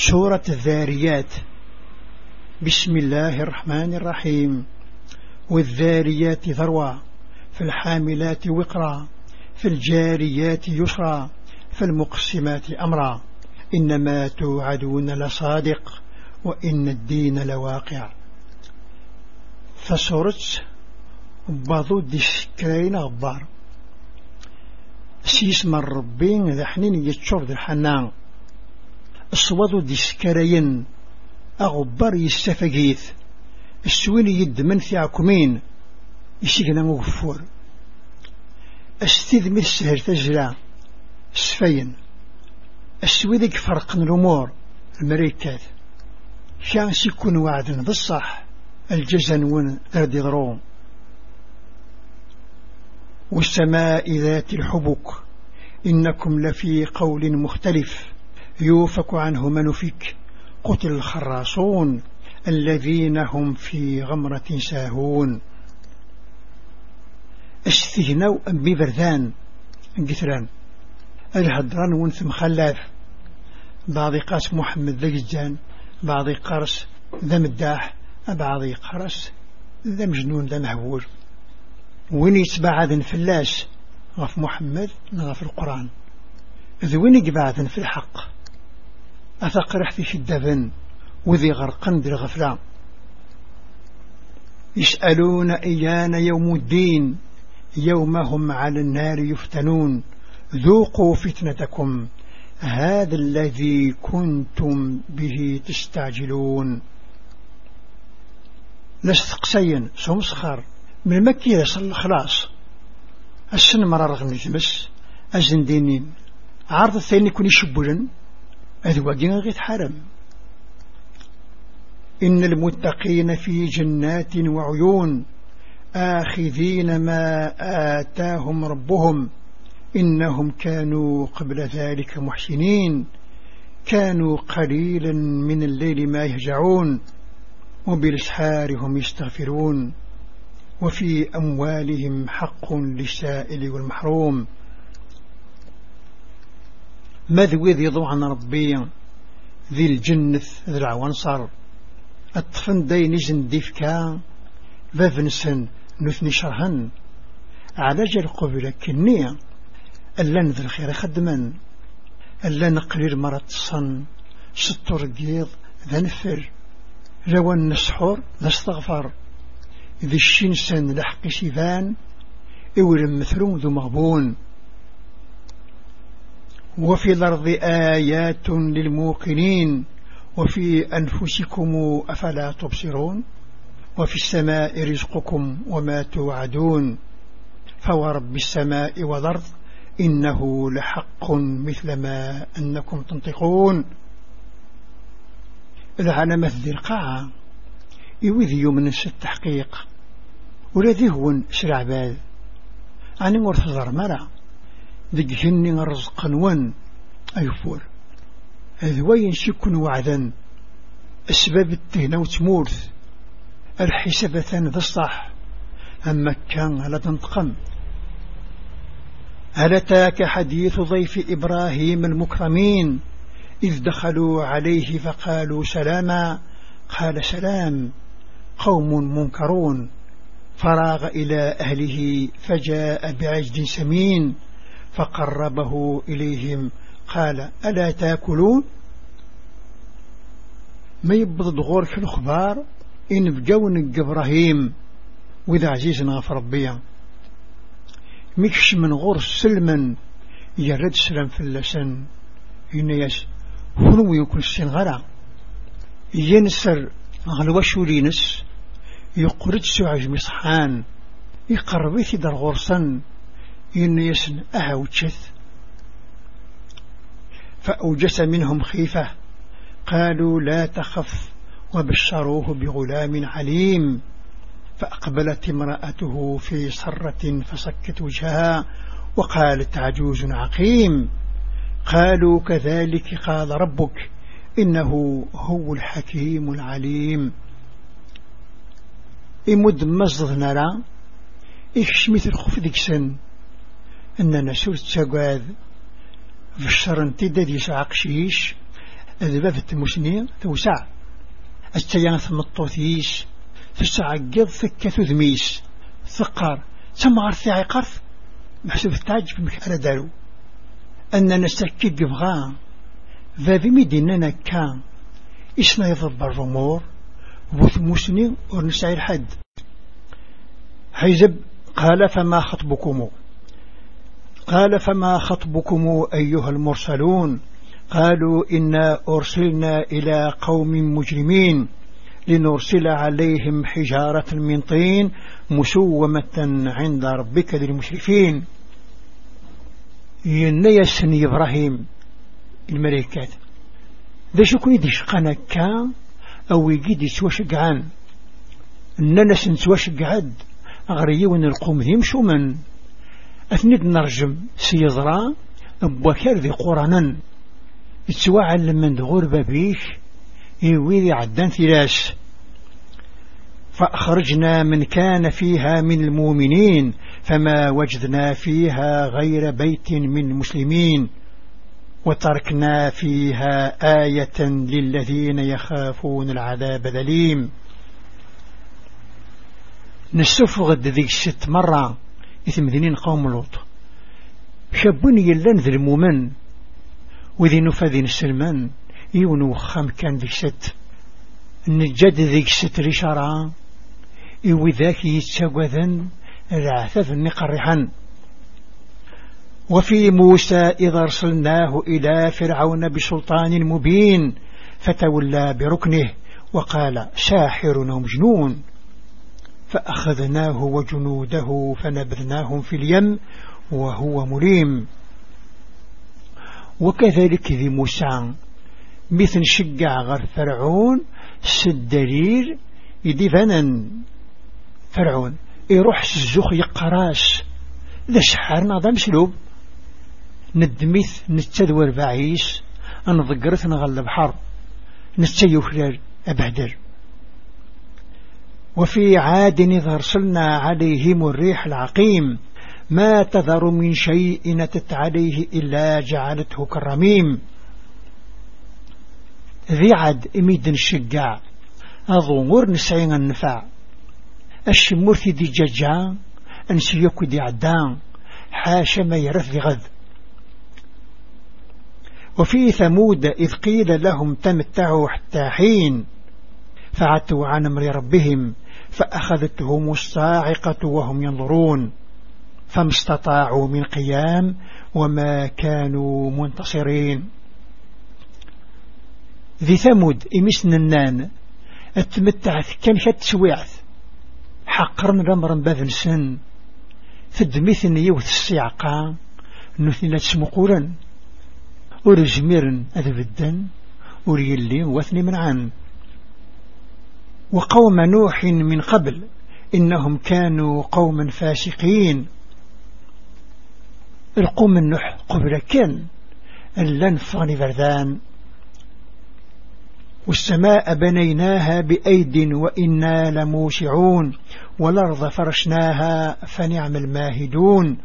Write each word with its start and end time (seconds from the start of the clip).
سورة 0.00 0.42
الذاريات. 0.48 1.34
بسم 2.62 2.96
الله 2.96 3.42
الرحمن 3.42 3.94
الرحيم. 3.94 4.64
والذاريات 5.50 6.48
ذروة 6.48 7.02
في 7.52 7.60
الحاملات 7.60 8.46
وقرا 8.46 9.06
في 9.56 9.68
الجاريات 9.68 10.68
يسرا 10.68 11.30
في 11.72 11.82
المقسمات 11.84 12.70
أمرا. 12.70 13.20
إنما 13.74 14.28
توعدون 14.28 15.10
لصادق 15.10 16.02
وإن 16.44 16.88
الدين 16.88 17.46
لواقع. 17.46 18.12
فصورت 19.76 20.62
بعضو 21.48 22.00
ديسكرين 22.00 22.96
غبار 22.96 23.46
سيس 25.24 25.66
من 25.66 25.80
ربين 25.80 26.50
ذا 26.50 26.64
حنين 26.64 26.94
يتشوف 26.94 27.42
ذا 27.42 27.52
الحنان 27.52 28.10
الصوض 29.38 29.84
ديسكرين 29.84 30.84
أغبار 31.60 32.14
يستفقيث 32.14 33.10
السوين 33.86 34.28
يد 34.28 34.60
من 34.60 34.78
ثيعكمين 34.78 35.60
يسيقنا 36.42 36.82
مغفور. 36.82 37.42
استذ 39.02 39.56
السهر 39.56 39.98
تجرى 39.98 40.54
سفين 41.34 41.94
السويدك 43.02 43.56
فرق 43.56 43.96
الأمور 43.96 44.50
المريكات. 45.02 45.60
كان 46.72 46.92
سيكون 46.92 47.36
وعدا 47.36 47.82
بالصح 47.82 48.44
الجزن 48.90 49.44
ون 49.44 49.78
ردي 49.96 50.20
ضروم 50.20 50.60
والسماء 53.32 54.18
ذات 54.18 54.54
الحبك 54.54 55.06
إنكم 55.86 56.40
لفي 56.40 56.84
قول 56.84 57.36
مختلف. 57.42 58.17
يوفك 58.60 59.14
عنه 59.14 59.48
من 59.48 59.72
فيك. 59.72 60.16
قتل 60.64 60.88
الخراصون 60.88 62.02
الذين 62.48 63.18
هم 63.18 63.54
في 63.54 64.02
غمرة 64.02 64.58
ساهون. 64.58 65.40
استهنوا 67.66 68.38
ببردان 68.46 69.32
قثران. 69.98 70.48
الهدران 71.36 71.92
ونثم 71.92 72.30
خلاف. 72.30 72.76
بعض 73.88 74.16
قاس 74.16 74.54
محمد 74.54 74.94
ذا 74.94 75.08
ججان 75.08 75.56
بعض 76.02 76.30
قرس 76.30 76.86
ذا 77.24 77.38
مداح 77.38 77.94
بعض 78.28 78.64
قرس 78.64 79.32
ذا 79.86 80.06
مجنون 80.06 80.46
ذا 80.46 80.58
مهبور 80.58 81.06
وين 82.10 82.36
يتبعد 82.36 83.00
فلاش 83.00 83.66
غف 84.18 84.38
محمد 84.38 84.90
غف 85.14 85.42
القرآن. 85.42 85.88
ذوين 86.84 87.14
يقبعد 87.14 87.66
في 87.66 87.78
الحق 87.78 88.37
أثقرح 89.42 89.90
في 89.90 90.04
شدفن 90.04 90.70
وذي 91.26 91.52
غرقن 91.52 92.00
بالغفلة. 92.00 92.58
يسألون 94.76 95.50
إيان 95.50 96.14
يوم 96.14 96.54
الدين 96.54 97.18
يوم 97.76 98.16
هم 98.16 98.52
على 98.52 98.80
النار 98.80 99.18
يفتنون. 99.18 100.02
ذوقوا 100.54 101.14
فتنتكم 101.14 102.06
هذا 102.60 103.14
الذي 103.14 103.92
كنتم 103.92 105.00
به 105.08 105.60
تستعجلون. 105.66 106.80
لستقسين 109.04 109.90
سمسخر 109.96 110.64
من 111.06 111.24
مكي 111.24 111.50
يصل 111.50 111.92
خلاص. 111.92 112.48
السن 113.52 113.84
مرار 113.84 114.12
غني 114.12 114.38
تمس 114.38 114.88
أزن 115.34 115.64
دينين. 115.64 116.12
عرض 116.70 116.96
الثاني 116.96 117.30
كوني 117.30 117.50
شبولا 117.50 118.06
أذواقين 118.86 119.32
غيث 119.32 119.56
حرم 119.56 119.92
إن 122.22 122.44
المتقين 122.44 123.34
في 123.34 123.64
جنات 123.64 124.36
وعيون 124.36 125.24
آخذين 125.94 127.00
ما 127.00 127.52
آتاهم 128.00 128.64
ربهم. 128.64 129.28
إنهم 129.96 130.50
كانوا 130.50 131.26
قبل 131.26 131.60
ذلك 131.60 132.18
محسنين. 132.18 133.06
كانوا 133.86 134.36
قليلا 134.36 135.12
من 135.48 135.62
الليل 135.62 136.10
ما 136.10 136.24
يهجعون. 136.24 137.00
وبالإسحار 137.86 138.76
هم 138.76 138.96
يستغفرون. 138.96 139.92
وفي 140.82 141.36
أموالهم 141.36 142.28
حق 142.28 142.74
للسائل 142.74 143.70
والمحروم. 143.70 144.46
ماذا 147.30 147.56
ذي 147.56 147.88
ضوعا 147.88 148.14
ربي 148.14 148.74
ذي 149.72 149.86
الجنة 149.86 150.40
ذي 150.68 150.78
العوانصر 150.78 151.46
الطفن 152.36 152.86
دين 152.86 153.48
ديفكا 153.48 154.20
بابنسن 154.94 155.68
نثني 156.00 156.30
شرهن. 156.30 156.90
على 157.76 158.04
جل 158.04 158.28
قبل 158.28 158.70
كنية 158.70 159.36
ألا 160.18 160.42
نذر 160.42 160.64
الخير 160.64 160.92
خدما 160.92 161.52
ألا 162.44 162.68
نقليل 162.70 163.16
مرة 163.16 163.42
الصن 163.48 164.04
ستر 164.54 165.06
قيض 165.06 165.48
ذا 165.88 166.00
نفر. 166.00 166.50
لوان 167.26 167.68
نسحور 167.68 168.22
استغفر. 168.42 169.12
ذي 170.04 170.16
الشنسن 170.16 170.94
لحق 170.94 171.28
سيفان 171.28 171.94
إولم 172.78 173.18
مثلون 173.18 173.58
ذو 173.58 173.70
مغبون. 173.70 174.36
وفي 176.78 177.12
الأرض 177.12 177.48
آيات 177.62 178.48
للموقنين 178.48 179.84
وفي 180.36 180.96
أنفسكم 180.96 181.72
أفلا 182.08 182.52
تبصرون 182.52 183.24
وفي 183.98 184.14
السماء 184.14 184.90
رزقكم 184.90 185.58
وما 185.66 186.02
توعدون 186.02 186.98
فورب 187.80 188.36
السماء 188.36 189.02
والأرض 189.02 189.42
إنه 190.00 190.70
لحق 190.70 191.32
مثل 191.66 191.92
ما 191.92 192.46
أنكم 192.58 193.02
تنطقون. 193.02 193.84
العلامة 196.00 196.48
ذي 196.48 196.70
القاعة 196.70 197.28
يوذي 198.22 198.64
من 198.64 198.86
التحقيق 198.86 199.86
ولذي 200.74 201.10
هو 201.10 201.34
سرع 201.50 201.82
بال 201.82 202.16
أنا 203.20 203.38
مرث 203.38 203.68
ضرمرة 203.68 204.37
ذي 205.14 205.36
هني 205.44 205.70
الرزق 205.70 206.26
نوان. 206.26 206.72
أيفور 207.38 207.82
هذا 208.78 209.02
وين 209.02 209.32
شكن 209.32 209.74
وعدا؟ 209.74 210.32
أسباب 211.30 211.70
التهنة 211.72 212.20
وتمورث. 212.20 212.88
الحسابة 213.80 214.44
ذا 214.52 214.78
الصح. 214.78 215.30
أما 216.06 216.34
كان 216.50 216.80
على 216.80 216.98
تنتقم. 216.98 217.52
هل 219.52 219.74
أتاك 219.74 220.24
حديث 220.24 220.80
ضيف 220.80 221.30
إبراهيم 221.30 222.04
المكرمين؟ 222.04 223.00
إذ 223.62 223.82
دخلوا 223.82 224.44
عليه 224.44 224.98
فقالوا 224.98 225.64
سلاما. 225.64 226.38
قال 226.98 227.24
سلام. 227.24 227.90
قوم 228.58 229.18
منكرون. 229.18 229.90
فراغ 230.56 231.06
إلى 231.06 231.56
أهله 231.60 232.28
فجاء 232.38 233.12
بعجد 233.12 233.64
سمين. 233.64 234.34
فقربه 234.98 236.02
إليهم. 236.08 236.70
قال 237.08 237.50
ألا 237.64 237.90
تأكلون؟ 237.90 238.64
ما 241.04 241.14
يبض 241.14 241.60
غور 241.60 241.84
في 241.84 241.98
الخبار؟ 241.98 242.64
إن 243.12 243.30
بجون 243.30 243.92
إبراهيم. 244.00 244.72
وإذا 245.46 245.68
عزيز 245.68 246.02
غف 246.02 246.32
ربيا 246.32 246.80
مكش 248.36 248.74
من 248.74 248.92
غور 248.92 249.18
سلما 249.18 249.96
يرد 250.58 250.94
سلام 250.94 251.28
في 251.28 251.40
اللسان. 251.40 252.04
إن 252.74 252.90
يس 252.90 253.26
هنو 253.76 254.14
يكون 254.14 254.38
السن 254.38 254.68
غرا. 254.68 255.02
ينسر 256.14 256.90
غلوة 257.28 257.60
شولينس 257.60 258.44
يقرد 259.16 259.62
سعج 259.62 260.08
مصحان. 260.08 260.82
يقربي 261.50 262.16
در 262.16 262.34
غرسا 262.34 263.00
إن 263.76 263.98
يسن 263.98 264.40
أهوتشث 264.54 265.30
فأوجس 267.60 268.20
منهم 268.20 268.62
خيفة. 268.62 269.10
قالوا 269.86 270.40
لا 270.40 270.66
تخف 270.66 271.32
وبشروه 271.74 272.54
بغلام 272.54 273.24
عليم. 273.24 274.00
فأقبلت 274.78 275.48
امرأته 275.48 276.38
في 276.38 276.70
صرة 276.70 277.42
فسكت 277.42 278.02
وجهها 278.02 278.64
وقالت 279.16 279.78
عجوز 279.78 280.24
عقيم. 280.24 281.08
قالوا 281.86 282.40
كذلك 282.40 283.14
قال 283.14 283.50
ربك 283.50 284.10
إنه 284.58 285.24
هو 285.34 285.74
الحكيم 285.74 286.52
العليم. 286.52 287.32
إمد 289.48 289.84
مزض 289.84 290.38
نرى 290.38 290.82
إيش 291.76 292.08
الخف 292.08 292.60
ديكسن 292.60 293.16
إننا 294.20 294.52
سوت 294.52 294.78
تقاذ 294.78 295.42
في 296.58 296.66
الشر 296.66 297.02
انتدى 297.02 297.44
دي 297.44 297.58
سعق 297.58 297.92
شيش 297.92 298.54
أذباب 299.22 299.56
التموسنين 299.56 300.28
توسع. 300.40 300.86
التيان 301.76 302.16
ثمطوثيش 302.16 303.26
تسعقض 303.76 304.44
ثكة 304.44 304.92
ذميس 305.04 305.62
ثقار 306.06 306.64
تمغر 307.00 307.32
ثاعي 307.32 307.62
قرث؟ 307.62 308.00
محسوب 308.64 308.92
التعجب 308.92 309.40
مكارة 309.40 309.76
دارو. 309.76 310.08
أننا 311.14 311.36
نستكد 311.36 312.00
يبغى 312.00 312.52
ذا 313.40 313.58
ميديننا 313.58 314.30
كان 314.30 314.80
إسنا 315.58 315.88
يضرب 315.88 316.22
الرمور؟ 316.22 316.82
وثموسني 317.52 318.34
ورنسعي 318.52 318.92
الحد 318.92 319.26
حيزب 320.92 321.36
قال 321.76 322.08
فما 322.08 322.40
خطبكم 322.40 323.08
قال 324.48 324.80
فما 324.80 325.18
خطبكم 325.18 326.06
أيها 326.14 326.50
المرسلون؟ 326.50 327.40
قالوا 327.90 328.44
إنا 328.52 329.00
أرسلنا 329.08 329.82
إلى 329.92 330.32
قوم 330.40 330.70
مجرمين 330.94 331.68
لنرسل 332.28 332.86
عليهم 332.86 333.64
حجارة 333.64 334.34
من 334.34 334.60
طين 334.60 335.10
مسومة 335.50 336.64
عند 336.66 337.04
ربك 337.04 337.54
للمشرفين 337.54 338.44
ينيسن 340.24 341.24
إبراهيم 341.24 341.86
الملكات 342.70 343.28
ذا 344.36 344.44
شكو 344.44 344.70
يديش 344.70 345.02
قنكا 345.02 345.92
أو 346.52 346.70
يجيد 346.70 347.02
يتوشق 347.02 347.54
عن 347.54 347.84
إننا 349.00 349.34
سنتوشق 349.34 350.02
عد 350.02 350.32
أغريون 350.90 351.44
القوم 351.44 351.82
يمشوا 351.82 352.22
من 352.22 352.54
أثنيد 353.52 353.84
نرجم 353.84 354.36
سيضرا 354.56 355.34
أبوكر 355.82 356.38
ذي 356.38 356.50
قرانا 356.50 357.16
يتواعل 358.08 358.76
من 358.76 358.94
دغور 358.94 359.28
بابيش 359.28 359.78
يويذي 360.62 361.12
عدان 361.12 361.48
ثلاث 361.48 362.12
فأخرجنا 363.72 364.62
من 364.62 364.84
كان 364.84 365.30
فيها 365.30 365.80
من 365.80 366.04
المؤمنين 366.04 366.94
فما 367.22 367.70
وجدنا 367.70 368.32
فيها 368.32 369.06
غير 369.06 369.50
بيت 369.50 369.92
من 369.92 370.34
مسلمين. 370.34 371.08
وتركنا 372.04 372.90
فيها 372.90 373.76
آية 374.02 374.40
للذين 374.40 375.38
يخافون 375.38 376.30
العذاب 376.30 376.86
ذليم 376.86 377.50
نسفغ 380.14 380.72
ذيك 380.72 381.04
الست 381.04 381.48
مرة. 381.48 381.96
ذنين 382.48 382.94
قوم 382.94 383.28
لوط. 383.28 383.58
شابون 384.72 385.18
يلان 385.18 385.56
ذي 385.56 385.70
المؤمن 385.70 386.30
وذي 387.38 387.60
نفاذين 387.60 388.04
السلمان 388.04 388.70
يونو 389.14 389.54
خام 389.54 389.88
كان 389.88 390.16
ذيك 390.16 390.30
ست 390.30 390.74
نجد 391.68 392.20
ذيك 392.20 392.48
ست 392.48 392.80
رشارة 392.80 393.52
إيو 394.44 394.68
ذاك 394.68 395.04
يتساقذن 395.04 396.06
العثاف 396.52 397.12
النقرحا 397.12 397.88
وفي 399.70 400.10
موسى 400.10 400.56
إذا 400.56 400.98
أرسلناه 400.98 401.80
إلى 401.88 402.30
فرعون 402.30 402.88
بسلطان 402.88 403.64
مبين. 403.64 404.34
فتولى 404.78 405.54
بركنه. 405.54 406.12
وقال 406.52 407.08
ساحر 407.16 407.78
ومجنون 407.78 408.62
فأخذناه 409.68 410.64
وجنوده 410.64 411.74
فنبذناهم 411.82 412.60
في 412.60 412.76
اليم 412.76 413.18
وهو 413.72 414.26
مليم. 414.26 414.86
وكذلك 416.80 417.52
ذي 417.52 417.68
موسى 417.68 418.32
مثل 419.10 419.40
شقع 419.44 420.02
غير 420.02 420.26
فرعون 420.26 421.04
سدليل 421.42 422.58
يدي 423.04 423.28
فنن 423.28 423.90
فرعون 424.90 425.36
يروح 425.70 426.02
الزخ 426.02 426.52
يقراش. 426.52 427.42
ذا 428.10 428.20
شحار 428.20 428.64
نظام 428.64 428.94
سلوب 428.94 429.32
ندميث 430.54 431.30
نتذور 431.30 431.90
بعيش 431.90 432.62
نضقرث 433.08 433.66
نغلب 433.66 434.06
حرب 434.06 434.34
نتسيو 435.18 435.60
خلال 435.60 435.98
أبهدر 436.28 436.76
وفي 438.78 439.16
عاد 439.16 439.60
إذا 439.60 439.94
أرسلنا 439.94 440.56
عليهم 440.56 441.26
الريح 441.26 441.66
العقيم 441.66 442.38
ما 442.90 443.22
تذر 443.22 443.70
من 443.70 443.92
شيء 443.92 444.40
نتت 444.46 444.92
عليه 444.92 445.46
إلا 445.54 446.00
جعلته 446.00 446.64
كالرميم. 446.64 447.40
ذي 449.72 449.92
عد 449.94 450.26
إميد 450.36 450.68
الشقاع 450.68 451.40
أظهر 452.08 452.70
نسعين 452.70 453.12
النفع 453.12 453.62
الشمورث 454.68 455.28
دي 455.28 455.44
ججا 455.44 456.16
أنسيوك 456.70 457.24
دي 457.24 457.40
عدان 457.40 457.96
حاشا 458.50 459.02
ما 459.02 459.16
يرث 459.16 459.56
غذ. 459.56 459.80
وفي 462.38 462.72
ثمود 462.72 463.26
إذ 463.26 463.54
قيل 463.54 464.02
لهم 464.02 464.34
تمتعوا 464.34 465.08
حتى 465.08 465.50
حين 465.50 466.04
فعتوا 466.92 467.46
عن 467.46 467.66
أمر 467.66 467.96
ربهم 467.96 468.54
فأخذتهم 468.90 469.90
الصاعقة 469.90 470.88
وهم 470.88 471.22
ينظرون 471.22 471.92
فما 472.68 472.88
استطاعوا 472.88 473.68
من 473.68 473.84
قيام 473.84 474.56
وما 474.94 475.46
كانوا 475.46 476.30
منتصرين. 476.30 477.28
ذي 479.62 479.76
ثمود 479.76 480.28
إمسن 480.36 480.74
النان 480.74 481.30
اتمتعت 481.96 482.66
كان 482.82 482.96
كتسويعث 482.96 483.80
حقرن 484.66 485.20
رمرن 485.20 485.60
باذن 485.60 485.88
سن 485.88 486.38
تدميثن 487.36 487.96
يوث 487.96 488.24
السيعقا 488.24 489.14
نثنى 489.78 490.16
تسمقورا 490.16 490.92
ورجميرن 492.04 492.84
أذبدن 492.96 493.66
وريلي 494.26 494.84
وثني 494.84 495.22
من 495.22 495.34
عن 495.34 495.70
وقوم 497.52 498.00
نوح 498.00 498.44
من 498.44 498.80
قبل 498.80 499.22
إنهم 499.74 500.16
كانوا 500.16 500.82
قوما 500.82 501.30
فاسقين. 501.30 502.26
القوم 504.38 504.76
النوح 504.76 505.16
قبل 505.28 505.58
كان 505.58 506.04
اللن 506.78 507.16
فغني 507.16 507.56
فردان 507.56 508.18
والسماء 510.26 510.94
بنيناها 510.94 511.80
بأيد 511.80 512.52
وإنا 512.52 513.30
لموسعون 513.30 514.32
والأرض 514.78 515.28
فرشناها 515.28 516.36
فنعم 516.46 516.96
الماهدون. 516.96 517.98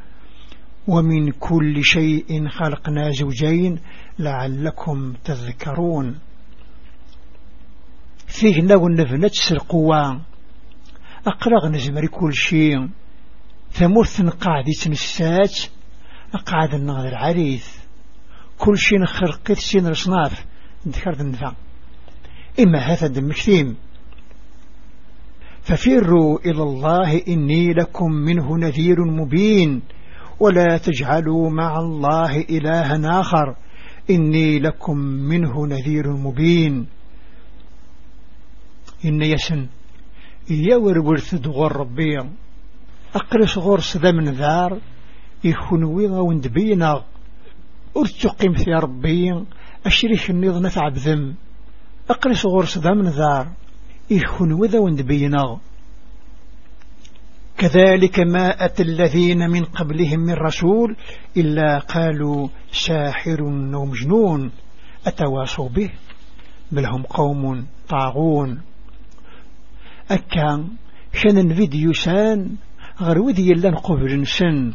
ومن 0.87 1.31
كل 1.31 1.83
شيء 1.83 2.47
خلقنا 2.49 3.09
زوجين 3.11 3.79
لعلكم 4.19 5.13
تذكرون. 5.25 6.19
فيه 8.39 8.61
نو 8.61 8.87
النفنة 8.87 9.31
القوة 9.51 10.21
أقرغ 11.27 11.67
نزمر 11.69 12.05
كل 12.07 12.33
شيء. 12.33 12.89
ثمرث 13.71 14.21
قاعد 14.21 14.67
يتنسات 14.67 15.59
أقعد 16.33 16.73
النغذ 16.73 17.05
العريث 17.05 17.67
كل 18.57 18.77
شيء 18.77 19.05
خرقت 19.05 19.51
سين 19.51 19.87
رصناف 19.87 20.45
ذكرت 20.87 21.21
النفع 21.21 21.53
إما 22.59 22.79
هذا 22.79 23.07
دمكتيم 23.07 23.75
ففروا 25.61 26.39
إلى 26.39 26.63
الله 26.63 27.21
إني 27.27 27.73
لكم 27.73 28.11
منه 28.11 28.57
نذير 28.57 29.05
مبين. 29.05 29.81
ولا 30.39 30.77
تجعلوا 30.77 31.49
مع 31.49 31.77
الله 31.77 32.41
إلها 32.41 33.19
آخر. 33.19 33.55
إني 34.09 34.59
لكم 34.59 34.97
منه 34.97 35.67
نذير 35.67 36.13
مبين. 36.13 36.87
إن 39.05 39.21
يسن 39.21 39.67
يور 40.49 40.99
ورث 40.99 41.35
دغور 41.35 41.75
ربي 41.75 42.19
أقرس 43.15 43.57
غرس 43.57 43.97
ذا 43.97 44.11
من 44.11 44.29
ذار 44.29 44.79
يخنوي 45.43 46.07
وندبينا 46.07 47.03
أرتقم 47.97 48.53
في 48.53 48.71
ربي 48.71 49.45
أشريك 49.85 50.29
النظ 50.29 50.57
نفع 50.61 50.89
بذم 50.89 51.35
أقرس 52.09 52.45
غرس 52.45 52.77
ذا 52.77 52.93
من 52.93 53.07
ذار 53.09 53.47
يخنوي 54.09 54.67
ذا 54.67 54.79
وندبينا 54.79 55.59
كذلك 57.57 58.19
ما 58.19 58.65
أتى 58.65 58.83
الذين 58.83 59.49
من 59.49 59.63
قبلهم 59.63 60.19
من 60.19 60.33
رسول 60.33 60.95
إلا 61.37 61.79
قالوا 61.79 62.47
ساحر 62.71 63.43
ومجنون 63.43 64.51
أتواصوا 65.07 65.69
به 65.69 65.89
بل 66.71 66.85
هم 66.85 67.03
قوم 67.03 67.65
طاغون. 67.89 68.72
أكا 70.11 70.69
شان 71.13 71.55
فيديو 71.55 71.93
سان 71.93 72.55
غير 73.01 73.19
وذي 73.19 73.49
يلا 73.49 73.69
نقبل 73.69 74.21
نسن 74.21 74.73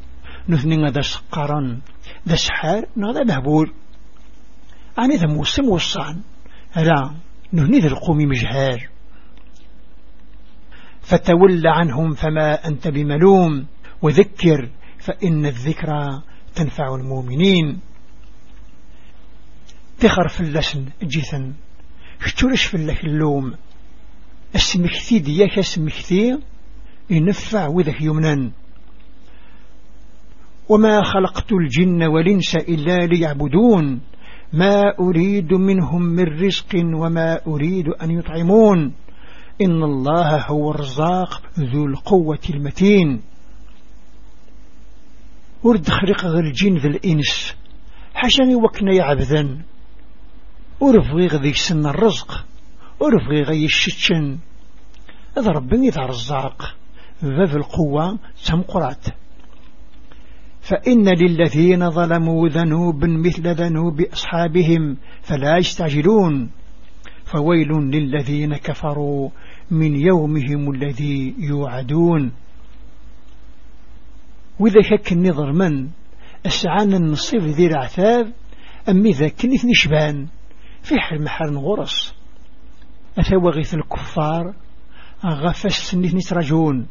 نثني 0.48 0.90
ذا 0.90 1.00
سقرا 1.00 1.80
ذا 2.28 2.34
سحار 2.34 2.86
نغدا 2.96 3.24
مهبول 3.24 3.72
أنا 4.98 5.14
ذا 5.14 5.26
موسم 5.26 5.68
وصان. 5.68 6.20
لا 6.76 7.14
نهني 7.52 7.78
ذا 7.78 7.88
القوم 7.88 8.16
مجهار 8.16 8.88
فتول 11.02 11.66
عنهم 11.66 12.14
فما 12.14 12.66
أنت 12.68 12.88
بملوم. 12.88 13.66
وذكر 14.02 14.70
فإن 14.98 15.46
الذكرى 15.46 16.22
تنفع 16.54 16.94
المؤمنين. 16.94 17.80
تخر 20.00 20.28
اللسن 20.40 20.86
جيثا 21.02 21.54
شتورش 22.26 22.64
في 22.64 23.04
اللوم 23.04 23.54
السمكثي 24.58 25.18
دياك 25.18 25.58
السمكثي 25.58 26.38
ينفع 27.10 27.66
وذك 27.66 28.00
يمنا 28.00 28.50
وما 30.68 31.02
خلقت 31.02 31.52
الجن 31.52 32.02
والإنس 32.02 32.56
إلا 32.56 33.06
ليعبدون. 33.06 34.00
ما 34.52 34.98
أريد 35.00 35.54
منهم 35.54 36.02
من 36.02 36.24
رزق 36.24 36.74
وما 36.74 37.40
أريد 37.46 37.88
أن 37.88 38.10
يطعمون. 38.10 38.92
إن 39.62 39.82
الله 39.82 40.46
هو 40.46 40.70
الرزاق 40.70 41.42
ذو 41.58 41.86
القوة 41.86 42.38
المتين. 42.50 43.20
ورد 45.62 45.88
خلق 45.88 46.24
غير 46.24 46.44
الجن 46.44 46.76
ذا 46.76 46.88
الإنس. 46.88 47.56
حشاني 48.14 48.54
وكنا 48.54 48.94
يعبذا 48.94 49.58
ورفغي 50.80 51.26
غذي 51.26 51.52
سن 51.52 51.86
الرزق. 51.86 52.44
ورفغي 53.00 53.42
غي 53.42 53.64
الشتشن. 53.64 54.38
هذا 55.38 55.50
ربني 55.50 55.88
ذا 55.88 56.02
الرزاق 56.02 56.76
ذا 57.24 57.56
القوة 57.56 58.18
تمقرات 58.46 59.06
فإن 60.60 61.08
للذين 61.08 61.90
ظلموا 61.90 62.48
ذنوب 62.48 63.04
مثل 63.04 63.54
ذنوب 63.54 64.00
أصحابهم 64.00 64.96
فلا 65.22 65.56
يستعجلون. 65.56 66.50
فويل 67.24 67.68
للذين 67.68 68.56
كفروا 68.56 69.30
من 69.70 69.96
يومهم 69.96 70.70
الذي 70.70 71.34
يوعدون. 71.38 72.32
وإذا 74.58 74.80
كك 74.90 75.12
النظر 75.12 75.52
من؟ 75.52 75.88
أسعان 76.46 76.94
النصيب 76.94 77.40
ذي 77.40 77.66
العثاب 77.66 78.32
أمي 78.88 79.10
ذا 79.10 79.28
كنث 79.28 79.64
نشبان 79.64 80.26
في 80.82 80.94
حرم 80.98 81.28
حرم 81.28 81.58
غرس. 81.58 82.14
أثوى 83.18 83.52
الكفار؟ 83.74 84.54
غفش 85.24 85.80
سنث 85.80 86.14
نترجون 86.14 86.86